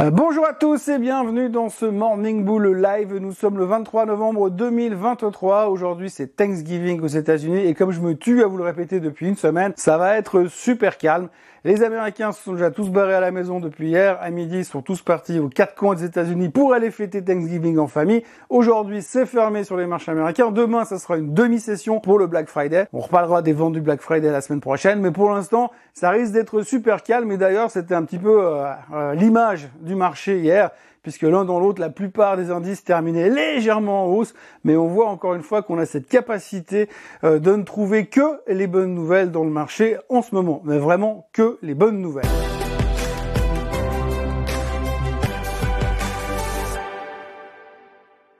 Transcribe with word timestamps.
Euh, 0.00 0.10
bonjour 0.10 0.46
à 0.46 0.54
tous 0.54 0.88
et 0.88 0.98
bienvenue 0.98 1.50
dans 1.50 1.68
ce 1.68 1.84
Morning 1.84 2.42
Bull 2.42 2.74
Live. 2.74 3.14
Nous 3.16 3.32
sommes 3.32 3.58
le 3.58 3.66
23 3.66 4.06
novembre 4.06 4.48
2023. 4.48 5.66
Aujourd'hui, 5.66 6.08
c'est 6.08 6.36
Thanksgiving 6.36 7.02
aux 7.02 7.06
États-Unis 7.06 7.66
et 7.66 7.74
comme 7.74 7.90
je 7.90 8.00
me 8.00 8.16
tue 8.16 8.42
à 8.42 8.46
vous 8.46 8.56
le 8.56 8.64
répéter 8.64 9.00
depuis 9.00 9.28
une 9.28 9.36
semaine, 9.36 9.74
ça 9.76 9.98
va 9.98 10.16
être 10.16 10.46
super 10.46 10.96
calme. 10.96 11.28
Les 11.62 11.82
Américains 11.82 12.32
se 12.32 12.42
sont 12.42 12.54
déjà 12.54 12.70
tous 12.70 12.88
barrés 12.88 13.12
à 13.12 13.20
la 13.20 13.30
maison 13.30 13.60
depuis 13.60 13.88
hier. 13.88 14.16
À 14.22 14.30
midi, 14.30 14.60
ils 14.60 14.64
sont 14.64 14.80
tous 14.80 15.02
partis 15.02 15.38
aux 15.38 15.50
quatre 15.50 15.74
coins 15.74 15.94
des 15.94 16.04
États-Unis 16.04 16.48
pour 16.48 16.72
aller 16.72 16.90
fêter 16.90 17.22
Thanksgiving 17.22 17.76
en 17.76 17.86
famille. 17.86 18.22
Aujourd'hui, 18.48 19.02
c'est 19.02 19.26
fermé 19.26 19.62
sur 19.62 19.76
les 19.76 19.86
marchés 19.86 20.10
américains. 20.10 20.50
Demain, 20.52 20.86
ça 20.86 20.98
sera 20.98 21.18
une 21.18 21.34
demi-session 21.34 22.00
pour 22.00 22.18
le 22.18 22.26
Black 22.26 22.48
Friday. 22.48 22.86
On 22.94 23.00
reparlera 23.00 23.42
des 23.42 23.52
ventes 23.52 23.74
du 23.74 23.82
Black 23.82 24.00
Friday 24.00 24.30
la 24.30 24.40
semaine 24.40 24.62
prochaine, 24.62 25.00
mais 25.00 25.10
pour 25.10 25.30
l'instant, 25.30 25.70
ça 25.92 26.08
risque 26.08 26.32
d'être 26.32 26.62
super 26.62 27.02
calme. 27.02 27.30
Et 27.30 27.36
d'ailleurs, 27.36 27.70
c'était 27.70 27.94
un 27.94 28.04
petit 28.04 28.18
peu 28.18 28.42
euh, 28.42 28.64
euh, 28.94 29.14
l'image 29.14 29.68
marché 29.96 30.38
hier 30.40 30.70
puisque 31.02 31.22
l'un 31.22 31.44
dans 31.44 31.58
l'autre, 31.58 31.80
la 31.80 31.90
plupart 31.90 32.36
des 32.36 32.50
indices 32.50 32.84
terminaient 32.84 33.30
légèrement 33.30 34.04
en 34.04 34.08
hausse, 34.08 34.34
mais 34.64 34.76
on 34.76 34.86
voit 34.86 35.08
encore 35.08 35.34
une 35.34 35.42
fois 35.42 35.62
qu'on 35.62 35.78
a 35.78 35.86
cette 35.86 36.08
capacité 36.08 36.88
euh, 37.24 37.38
de 37.38 37.54
ne 37.54 37.62
trouver 37.62 38.06
que 38.06 38.40
les 38.46 38.66
bonnes 38.66 38.94
nouvelles 38.94 39.30
dans 39.30 39.44
le 39.44 39.50
marché 39.50 39.96
en 40.08 40.22
ce 40.22 40.34
moment, 40.34 40.60
mais 40.64 40.78
vraiment 40.78 41.28
que 41.32 41.58
les 41.62 41.74
bonnes 41.74 42.00
nouvelles. 42.00 42.26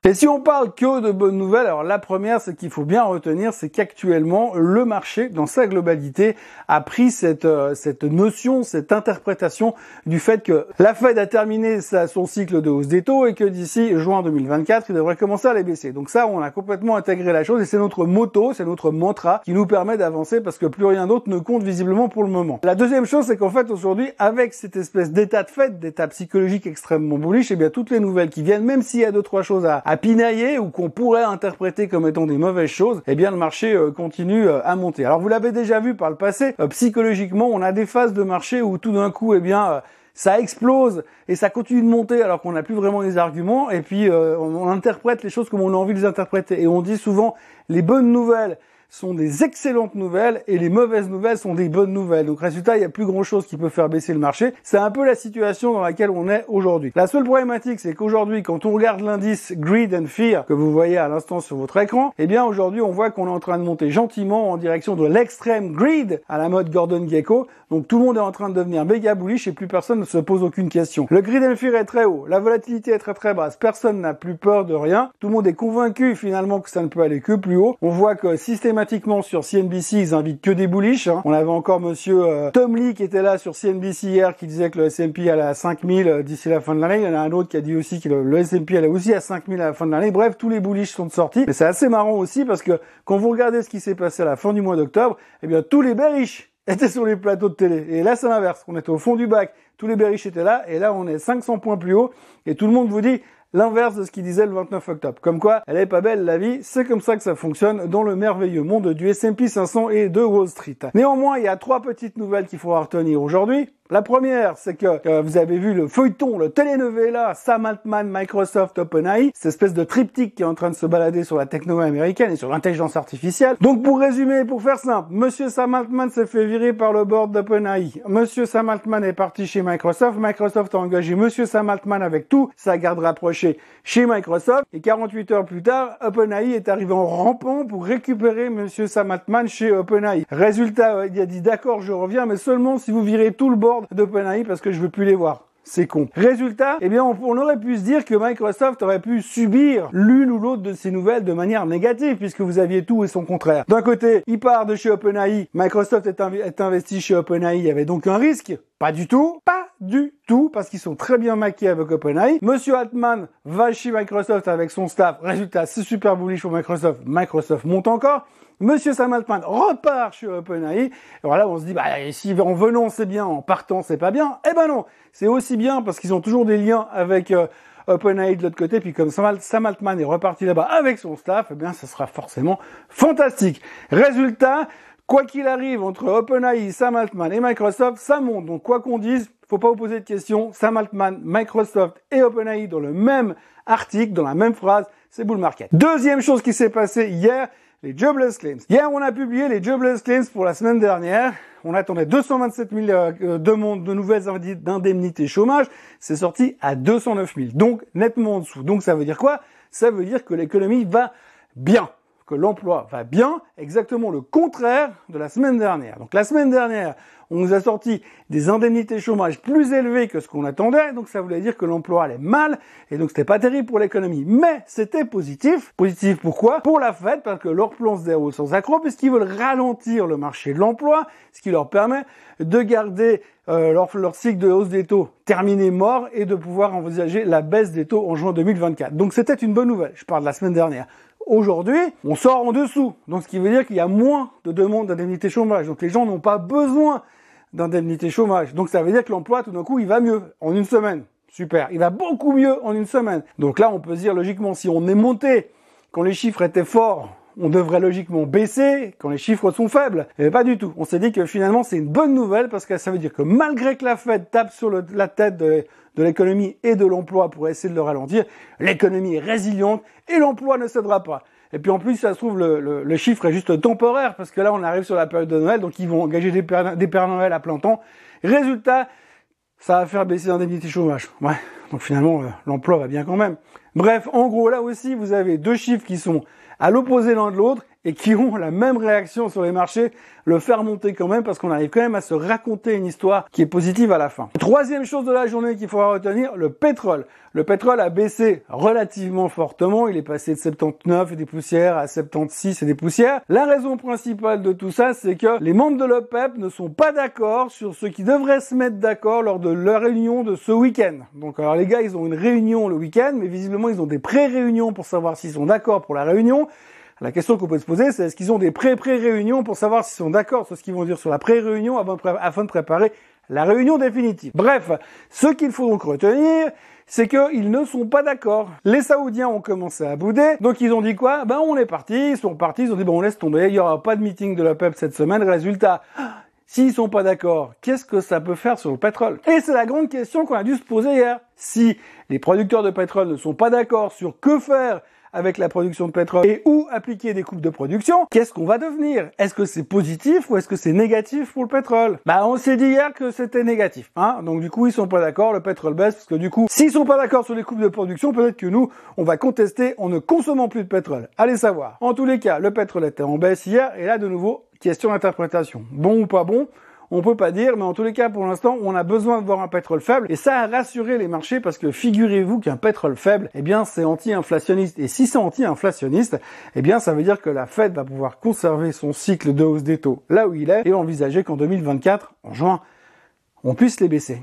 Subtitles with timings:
[0.02, 3.02] Et si on parle que de bonnes nouvelles, alors la première, ce qu'il faut bien
[3.02, 6.36] retenir, c'est qu'actuellement, le marché, dans sa globalité,
[6.68, 9.74] a pris cette, euh, cette notion, cette interprétation
[10.06, 13.34] du fait que la Fed a terminé sa, son cycle de hausse des taux et
[13.34, 15.92] que d'ici juin 2024, il devrait commencer à les baisser.
[15.92, 19.42] Donc ça, on a complètement intégré la chose et c'est notre moto, c'est notre mantra
[19.44, 22.58] qui nous permet d'avancer parce que plus rien d'autre ne compte visiblement pour le moment.
[22.64, 26.66] La deuxième chose, c'est qu'en fait, aujourd'hui, avec cette espèce d'état de fait, d'état psychologique
[26.66, 29.22] extrêmement bullish, et eh bien toutes les nouvelles qui viennent, même s'il y a deux,
[29.22, 33.30] trois choses à pinailler ou qu'on pourrait interpréter comme étant des mauvaises choses, eh bien
[33.30, 35.04] le marché euh, continue euh, à monter.
[35.04, 38.22] Alors vous l'avez déjà vu par le passé, euh, psychologiquement, on a des phases de
[38.22, 42.42] marché où tout d'un coup, eh bien ça explose et ça continue de monter alors
[42.42, 45.76] qu'on n'a plus vraiment les arguments et puis on, interprète les choses comme on a
[45.76, 47.36] envie de les interpréter et on dit souvent
[47.68, 48.58] les bonnes nouvelles
[48.90, 52.26] sont des excellentes nouvelles et les mauvaises nouvelles sont des bonnes nouvelles.
[52.26, 54.52] Donc résultat, il n'y a plus grand chose qui peut faire baisser le marché.
[54.64, 56.92] C'est un peu la situation dans laquelle on est aujourd'hui.
[56.96, 60.98] La seule problématique, c'est qu'aujourd'hui, quand on regarde l'indice Greed and Fear que vous voyez
[60.98, 63.62] à l'instant sur votre écran, eh bien aujourd'hui, on voit qu'on est en train de
[63.62, 67.46] monter gentiment en direction de l'extrême greed à la mode Gordon Gecko.
[67.70, 70.04] Donc tout le monde est en train de devenir méga bullish et plus personne ne
[70.04, 71.06] se pose aucune question.
[71.08, 74.12] Le Greed and Fear est très haut, la volatilité est très très basse, personne n'a
[74.12, 75.12] plus peur de rien.
[75.20, 77.76] Tout le monde est convaincu finalement que ça ne peut aller que plus haut.
[77.80, 81.06] On voit que systématiquement systématiquement sur CNBC, ils invitent que des bullish.
[81.06, 81.20] Hein.
[81.26, 84.70] On avait encore monsieur euh, Tom Lee qui était là sur CNBC hier qui disait
[84.70, 87.02] que le S&P allait à 5000 euh, d'ici la fin de l'année.
[87.02, 89.12] Il y en a un autre qui a dit aussi que le, S&P allait aussi
[89.12, 90.10] à 5000 à la fin de l'année.
[90.10, 91.44] Bref, tous les bullish sont sortis.
[91.46, 94.26] Mais c'est assez marrant aussi parce que quand vous regardez ce qui s'est passé à
[94.26, 97.54] la fin du mois d'octobre, eh bien tous les bearish étaient sur les plateaux de
[97.54, 97.84] télé.
[97.90, 98.64] Et là, c'est l'inverse.
[98.66, 99.52] On était au fond du bac.
[99.76, 100.64] Tous les bearish étaient là.
[100.68, 102.12] Et là, on est 500 points plus haut.
[102.46, 103.20] Et tout le monde vous dit,
[103.52, 105.18] l'inverse de ce qu'il disait le 29 octobre.
[105.20, 108.02] Comme quoi, elle est pas belle la vie, c'est comme ça que ça fonctionne dans
[108.02, 110.78] le merveilleux monde du S&P 500 et de Wall Street.
[110.94, 113.70] Néanmoins, il y a trois petites nouvelles qu'il faudra retenir aujourd'hui.
[113.92, 118.78] La première, c'est que euh, vous avez vu le feuilleton, le telenovela Sam Altman, Microsoft,
[118.78, 121.88] OpenAI, cette espèce de triptyque qui est en train de se balader sur la technologie
[121.88, 123.56] américaine et sur l'intelligence artificielle.
[123.60, 127.32] Donc pour résumer, pour faire simple, Monsieur Sam Altman s'est fait virer par le board
[127.32, 128.00] d'OpenAI.
[128.06, 130.18] Monsieur Sam Altman est parti chez Microsoft.
[130.20, 134.62] Microsoft a engagé Monsieur Sam Altman avec tout sa garde rapprochée chez Microsoft.
[134.72, 139.48] Et 48 heures plus tard, OpenAI est arrivé en rampant pour récupérer Monsieur Sam Altman
[139.48, 140.26] chez OpenAI.
[140.30, 143.79] Résultat, il a dit d'accord, je reviens, mais seulement si vous virez tout le board
[143.90, 145.46] d'OpenAI parce que je veux plus les voir.
[145.62, 146.08] C'est con.
[146.14, 150.38] Résultat, eh bien, on, aurait pu se dire que Microsoft aurait pu subir l'une ou
[150.38, 153.64] l'autre de ces nouvelles de manière négative, puisque vous aviez tout et son contraire.
[153.68, 157.70] D'un côté, il part de chez OpenAI, Microsoft est, est investi chez OpenAI, il y
[157.70, 158.56] avait donc un risque.
[158.80, 162.38] Pas du tout, pas du tout, parce qu'ils sont très bien maqués avec OpenAI.
[162.40, 165.18] Monsieur Altman va chez Microsoft avec son staff.
[165.20, 167.00] Résultat, c'est super bullish pour Microsoft.
[167.04, 168.26] Microsoft monte encore.
[168.58, 170.84] Monsieur Sam Altman repart chez OpenAI.
[170.84, 170.90] Et
[171.22, 174.38] voilà, on se dit, bah, si en venant c'est bien, en partant c'est pas bien.
[174.50, 177.48] Eh ben non, c'est aussi bien parce qu'ils ont toujours des liens avec euh,
[177.86, 178.80] OpenAI de l'autre côté.
[178.80, 182.58] Puis comme Sam Altman est reparti là-bas avec son staff, eh bien, ça sera forcément
[182.88, 183.60] fantastique.
[183.90, 184.68] Résultat,
[185.10, 188.46] quoi qu'il arrive entre OpenAI, Sam Altman et Microsoft, ça monte.
[188.46, 190.52] Donc quoi qu'on dise, faut pas vous poser de questions.
[190.52, 193.34] Sam Altman, Microsoft et OpenAI dans le même
[193.66, 195.68] article, dans la même phrase, c'est bull market.
[195.72, 197.48] Deuxième chose qui s'est passée hier,
[197.82, 198.60] les jobless claims.
[198.68, 201.34] Hier, on a publié les jobless claims pour la semaine dernière.
[201.64, 205.66] On attendait 227 000 euh, demandes de nouvelles indemnités chômage.
[205.98, 207.48] C'est sorti à 209 000.
[207.54, 208.62] Donc, nettement en dessous.
[208.62, 209.40] Donc, ça veut dire quoi?
[209.72, 211.12] Ça veut dire que l'économie va
[211.56, 211.88] bien
[212.30, 215.98] que l'emploi va bien, exactement le contraire de la semaine dernière.
[215.98, 216.94] Donc la semaine dernière,
[217.32, 221.20] on nous a sorti des indemnités chômage plus élevées que ce qu'on attendait, donc ça
[221.20, 222.60] voulait dire que l'emploi allait mal,
[222.92, 224.24] et donc c'était pas terrible pour l'économie.
[224.24, 225.72] Mais c'était positif.
[225.76, 226.60] Positif pourquoi?
[226.60, 230.16] Pour la fête, parce que leur plan se déroule sans accroc, puisqu'ils veulent ralentir le
[230.16, 232.04] marché de l'emploi, ce qui leur permet
[232.38, 236.76] de garder euh, leur, leur cycle de hausse des taux terminé mort et de pouvoir
[236.76, 238.94] envisager la baisse des taux en juin 2024.
[238.94, 239.92] Donc c'était une bonne nouvelle.
[239.96, 240.86] Je parle de la semaine dernière.
[241.30, 242.94] Aujourd'hui, on sort en dessous.
[243.06, 245.68] Donc, ce qui veut dire qu'il y a moins de demandes d'indemnité chômage.
[245.68, 247.04] Donc, les gens n'ont pas besoin
[247.52, 248.52] d'indemnité chômage.
[248.52, 251.04] Donc, ça veut dire que l'emploi, tout d'un coup, il va mieux en une semaine.
[251.28, 251.68] Super.
[251.70, 253.22] Il va beaucoup mieux en une semaine.
[253.38, 255.52] Donc là, on peut se dire logiquement, si on est monté,
[255.92, 260.06] quand les chiffres étaient forts, on devrait logiquement baisser quand les chiffres sont faibles.
[260.18, 260.72] Et pas du tout.
[260.76, 263.22] On s'est dit que finalement c'est une bonne nouvelle parce que ça veut dire que
[263.22, 265.64] malgré que la Fed tape sur la tête de,
[265.96, 268.24] l'économie et de l'emploi pour essayer de le ralentir,
[268.58, 271.24] l'économie est résiliente et l'emploi ne cédera pas.
[271.52, 274.52] Et puis en plus, ça se trouve, le, chiffre est juste temporaire parce que là,
[274.52, 277.40] on arrive sur la période de Noël, donc ils vont engager des Pères, Noël à
[277.40, 277.80] plein temps.
[278.22, 278.88] Résultat,
[279.58, 281.10] ça va faire baisser l'indemnité chômage.
[281.20, 281.34] Ouais.
[281.70, 283.36] Donc finalement, euh, l'emploi va bien quand même.
[283.74, 286.22] Bref, en gros, là aussi, vous avez deux chiffres qui sont
[286.60, 289.90] à l'opposé l'un de l'autre et qui ont la même réaction sur les marchés,
[290.26, 293.26] le faire monter quand même parce qu'on arrive quand même à se raconter une histoire
[293.30, 294.28] qui est positive à la fin.
[294.38, 297.06] Troisième chose de la journée qu'il faudra retenir, le pétrole.
[297.32, 301.86] Le pétrole a baissé relativement fortement, il est passé de 79 et des poussières à
[301.86, 303.20] 76 et des poussières.
[303.28, 306.92] La raison principale de tout ça, c'est que les membres de l'OPEP ne sont pas
[306.92, 310.98] d'accord sur ce qui devrait se mettre d'accord lors de leur réunion de ce week-end.
[311.14, 314.00] Donc alors les gars, ils ont une réunion le week-end, mais visiblement ils ont des
[314.00, 316.48] pré-réunions pour savoir s'ils sont d'accord pour la réunion.
[317.02, 319.96] La question qu'on peut se poser, c'est est-ce qu'ils ont des pré-pré-réunions pour savoir s'ils
[319.96, 322.92] sont d'accord sur ce qu'ils vont dire sur la pré-réunion afin de préparer
[323.30, 324.32] la réunion définitive.
[324.34, 324.70] Bref,
[325.08, 326.50] ce qu'il faut donc retenir,
[326.86, 328.50] c'est qu'ils ne sont pas d'accord.
[328.64, 331.24] Les Saoudiens ont commencé à bouder, donc ils ont dit quoi?
[331.24, 333.54] Ben on est parti, ils sont partis, ils ont dit bon on laisse tomber, il
[333.54, 335.22] y aura pas de meeting de la PEP cette semaine.
[335.22, 335.80] Résultat,
[336.44, 339.20] s'ils sont pas d'accord, qu'est-ce que ça peut faire sur le pétrole?
[339.26, 341.20] Et c'est la grande question qu'on a dû se poser hier.
[341.34, 341.78] Si
[342.10, 344.82] les producteurs de pétrole ne sont pas d'accord sur que faire
[345.12, 348.58] avec la production de pétrole et où appliquer des coupes de production, qu'est-ce qu'on va
[348.58, 349.10] devenir?
[349.18, 351.98] Est-ce que c'est positif ou est-ce que c'est négatif pour le pétrole?
[352.06, 355.00] Bah on s'est dit hier que c'était négatif, hein Donc du coup ils sont pas
[355.00, 357.60] d'accord, le pétrole baisse parce que du coup s'ils sont pas d'accord sur les coupes
[357.60, 361.08] de production, peut-être que nous on va contester en ne consommant plus de pétrole.
[361.18, 361.76] Allez savoir.
[361.80, 364.90] En tous les cas, le pétrole était en baisse hier et là de nouveau question
[364.90, 365.64] d'interprétation.
[365.70, 366.48] Bon ou pas bon?
[366.90, 369.26] On peut pas dire, mais en tous les cas, pour l'instant, on a besoin de
[369.26, 370.06] voir un pétrole faible.
[370.10, 373.84] Et ça a rassuré les marchés parce que figurez-vous qu'un pétrole faible, eh bien, c'est
[373.84, 374.78] anti-inflationniste.
[374.78, 376.20] Et si c'est anti-inflationniste,
[376.56, 379.62] eh bien, ça veut dire que la Fed va pouvoir conserver son cycle de hausse
[379.62, 382.60] des taux là où il est et envisager qu'en 2024, en juin,
[383.44, 384.20] on puisse les baisser.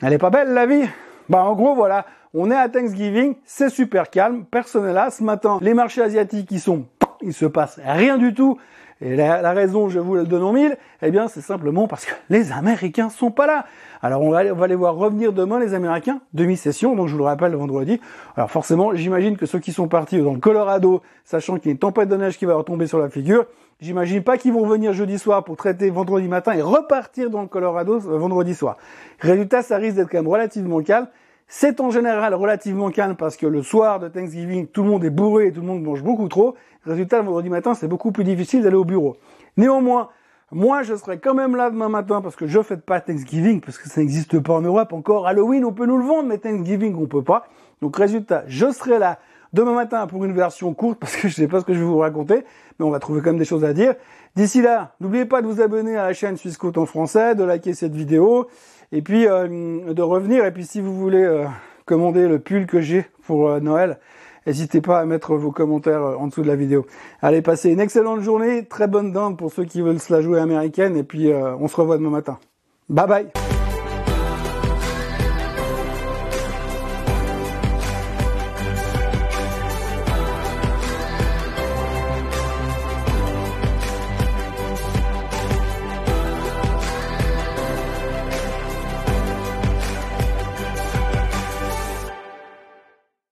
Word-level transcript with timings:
Elle 0.00 0.12
est 0.12 0.18
pas 0.18 0.30
belle, 0.30 0.52
la 0.52 0.66
vie? 0.66 0.88
Bah, 1.28 1.42
en 1.44 1.54
gros, 1.54 1.74
voilà. 1.74 2.06
On 2.32 2.50
est 2.50 2.56
à 2.56 2.68
Thanksgiving, 2.68 3.36
c'est 3.44 3.70
super 3.70 4.10
calme, 4.10 4.44
personne 4.44 4.86
n'est 4.86 4.92
là. 4.92 5.10
Ce 5.10 5.22
matin, 5.22 5.58
les 5.62 5.74
marchés 5.74 6.02
asiatiques, 6.02 6.50
ils 6.50 6.60
sont, 6.60 6.84
il 7.22 7.32
se 7.32 7.46
passe 7.46 7.80
rien 7.84 8.18
du 8.18 8.34
tout. 8.34 8.58
Et 9.00 9.16
la, 9.16 9.52
raison, 9.52 9.88
je 9.88 9.98
vous 9.98 10.14
le 10.14 10.24
donne 10.24 10.42
en 10.42 10.52
mille, 10.52 10.76
eh 11.02 11.10
bien, 11.10 11.26
c'est 11.28 11.40
simplement 11.40 11.88
parce 11.88 12.04
que 12.04 12.12
les 12.30 12.52
Américains 12.52 13.08
sont 13.08 13.30
pas 13.30 13.46
là. 13.46 13.66
Alors, 14.02 14.22
on 14.22 14.30
va, 14.30 14.44
on 14.44 14.64
les 14.64 14.74
voir 14.74 14.94
revenir 14.94 15.32
demain, 15.32 15.58
les 15.58 15.74
Américains, 15.74 16.20
demi-session, 16.32 16.94
donc 16.94 17.08
je 17.08 17.12
vous 17.12 17.18
le 17.18 17.24
rappelle, 17.24 17.52
le 17.52 17.58
vendredi. 17.58 18.00
Alors, 18.36 18.50
forcément, 18.50 18.94
j'imagine 18.94 19.36
que 19.36 19.46
ceux 19.46 19.58
qui 19.58 19.72
sont 19.72 19.88
partis 19.88 20.18
dans 20.18 20.32
le 20.32 20.38
Colorado, 20.38 21.02
sachant 21.24 21.56
qu'il 21.56 21.66
y 21.66 21.68
a 21.70 21.72
une 21.72 21.78
tempête 21.78 22.08
de 22.08 22.16
neige 22.16 22.38
qui 22.38 22.44
va 22.44 22.54
retomber 22.54 22.86
sur 22.86 22.98
la 22.98 23.08
figure, 23.08 23.46
j'imagine 23.80 24.22
pas 24.22 24.38
qu'ils 24.38 24.52
vont 24.52 24.66
venir 24.66 24.92
jeudi 24.92 25.18
soir 25.18 25.42
pour 25.42 25.56
traiter 25.56 25.90
vendredi 25.90 26.28
matin 26.28 26.52
et 26.52 26.62
repartir 26.62 27.30
dans 27.30 27.42
le 27.42 27.48
Colorado 27.48 27.94
euh, 27.94 28.18
vendredi 28.18 28.54
soir. 28.54 28.76
Résultat, 29.18 29.62
ça 29.62 29.76
risque 29.76 29.96
d'être 29.96 30.10
quand 30.10 30.18
même 30.18 30.28
relativement 30.28 30.80
calme. 30.82 31.08
C'est 31.46 31.80
en 31.80 31.90
général 31.90 32.34
relativement 32.34 32.90
calme 32.90 33.16
parce 33.16 33.36
que 33.36 33.46
le 33.46 33.62
soir 33.62 34.00
de 34.00 34.08
Thanksgiving, 34.08 34.66
tout 34.66 34.82
le 34.82 34.90
monde 34.90 35.04
est 35.04 35.10
bourré 35.10 35.48
et 35.48 35.52
tout 35.52 35.60
le 35.60 35.66
monde 35.66 35.82
mange 35.82 36.02
beaucoup 36.02 36.28
trop. 36.28 36.54
Résultat, 36.84 37.18
le 37.18 37.26
vendredi 37.26 37.50
matin, 37.50 37.74
c'est 37.74 37.88
beaucoup 37.88 38.12
plus 38.12 38.24
difficile 38.24 38.62
d'aller 38.62 38.76
au 38.76 38.84
bureau. 38.84 39.16
Néanmoins, 39.56 40.08
moi, 40.50 40.82
je 40.82 40.94
serai 40.94 41.18
quand 41.18 41.34
même 41.34 41.56
là 41.56 41.70
demain 41.70 41.88
matin 41.88 42.20
parce 42.20 42.36
que 42.36 42.46
je 42.46 42.62
fête 42.62 42.84
pas 42.84 43.00
Thanksgiving 43.00 43.60
parce 43.60 43.78
que 43.78 43.88
ça 43.88 44.00
n'existe 44.00 44.38
pas 44.40 44.54
en 44.54 44.62
Europe 44.62 44.92
encore. 44.92 45.26
Halloween, 45.26 45.64
on 45.64 45.72
peut 45.72 45.86
nous 45.86 45.98
le 45.98 46.04
vendre, 46.04 46.28
mais 46.28 46.38
Thanksgiving, 46.38 46.94
on 46.96 47.06
peut 47.06 47.22
pas. 47.22 47.46
Donc, 47.82 47.96
résultat, 47.96 48.44
je 48.46 48.70
serai 48.70 48.98
là 48.98 49.18
demain 49.52 49.74
matin 49.74 50.06
pour 50.06 50.24
une 50.24 50.32
version 50.32 50.74
courte 50.74 50.98
parce 51.00 51.16
que 51.16 51.28
je 51.28 51.34
sais 51.34 51.48
pas 51.48 51.60
ce 51.60 51.64
que 51.64 51.74
je 51.74 51.78
vais 51.78 51.84
vous 51.84 51.98
raconter, 51.98 52.44
mais 52.78 52.84
on 52.84 52.90
va 52.90 52.98
trouver 52.98 53.20
quand 53.20 53.30
même 53.30 53.38
des 53.38 53.44
choses 53.44 53.64
à 53.64 53.72
dire. 53.72 53.94
D'ici 54.34 54.62
là, 54.62 54.94
n'oubliez 55.00 55.24
pas 55.24 55.42
de 55.42 55.46
vous 55.46 55.60
abonner 55.60 55.96
à 55.96 56.06
la 56.06 56.12
chaîne 56.12 56.36
Suisse 56.36 56.58
en 56.62 56.86
français, 56.86 57.34
de 57.34 57.44
liker 57.44 57.74
cette 57.74 57.94
vidéo 57.94 58.48
et 58.94 59.02
puis 59.02 59.26
euh, 59.26 59.92
de 59.92 60.02
revenir. 60.02 60.46
Et 60.46 60.52
puis 60.52 60.64
si 60.64 60.80
vous 60.80 60.96
voulez 60.96 61.22
euh, 61.22 61.44
commander 61.84 62.26
le 62.26 62.38
pull 62.38 62.66
que 62.66 62.80
j'ai 62.80 63.04
pour 63.26 63.50
euh, 63.50 63.60
Noël, 63.60 63.98
n'hésitez 64.46 64.80
pas 64.80 65.00
à 65.00 65.04
mettre 65.04 65.34
vos 65.34 65.50
commentaires 65.50 66.02
en 66.02 66.28
dessous 66.28 66.42
de 66.42 66.48
la 66.48 66.56
vidéo. 66.56 66.86
Allez, 67.20 67.42
passez 67.42 67.70
une 67.70 67.80
excellente 67.80 68.20
journée, 68.20 68.64
très 68.64 68.86
bonne 68.86 69.12
dinde 69.12 69.36
pour 69.36 69.52
ceux 69.52 69.64
qui 69.64 69.82
veulent 69.82 70.00
se 70.00 70.12
la 70.12 70.22
jouer 70.22 70.40
américaine, 70.40 70.96
et 70.96 71.04
puis 71.04 71.32
on 71.32 71.68
se 71.68 71.76
revoit 71.76 71.98
demain 71.98 72.10
matin. 72.10 72.38
Bye 72.88 73.06
bye 73.06 73.43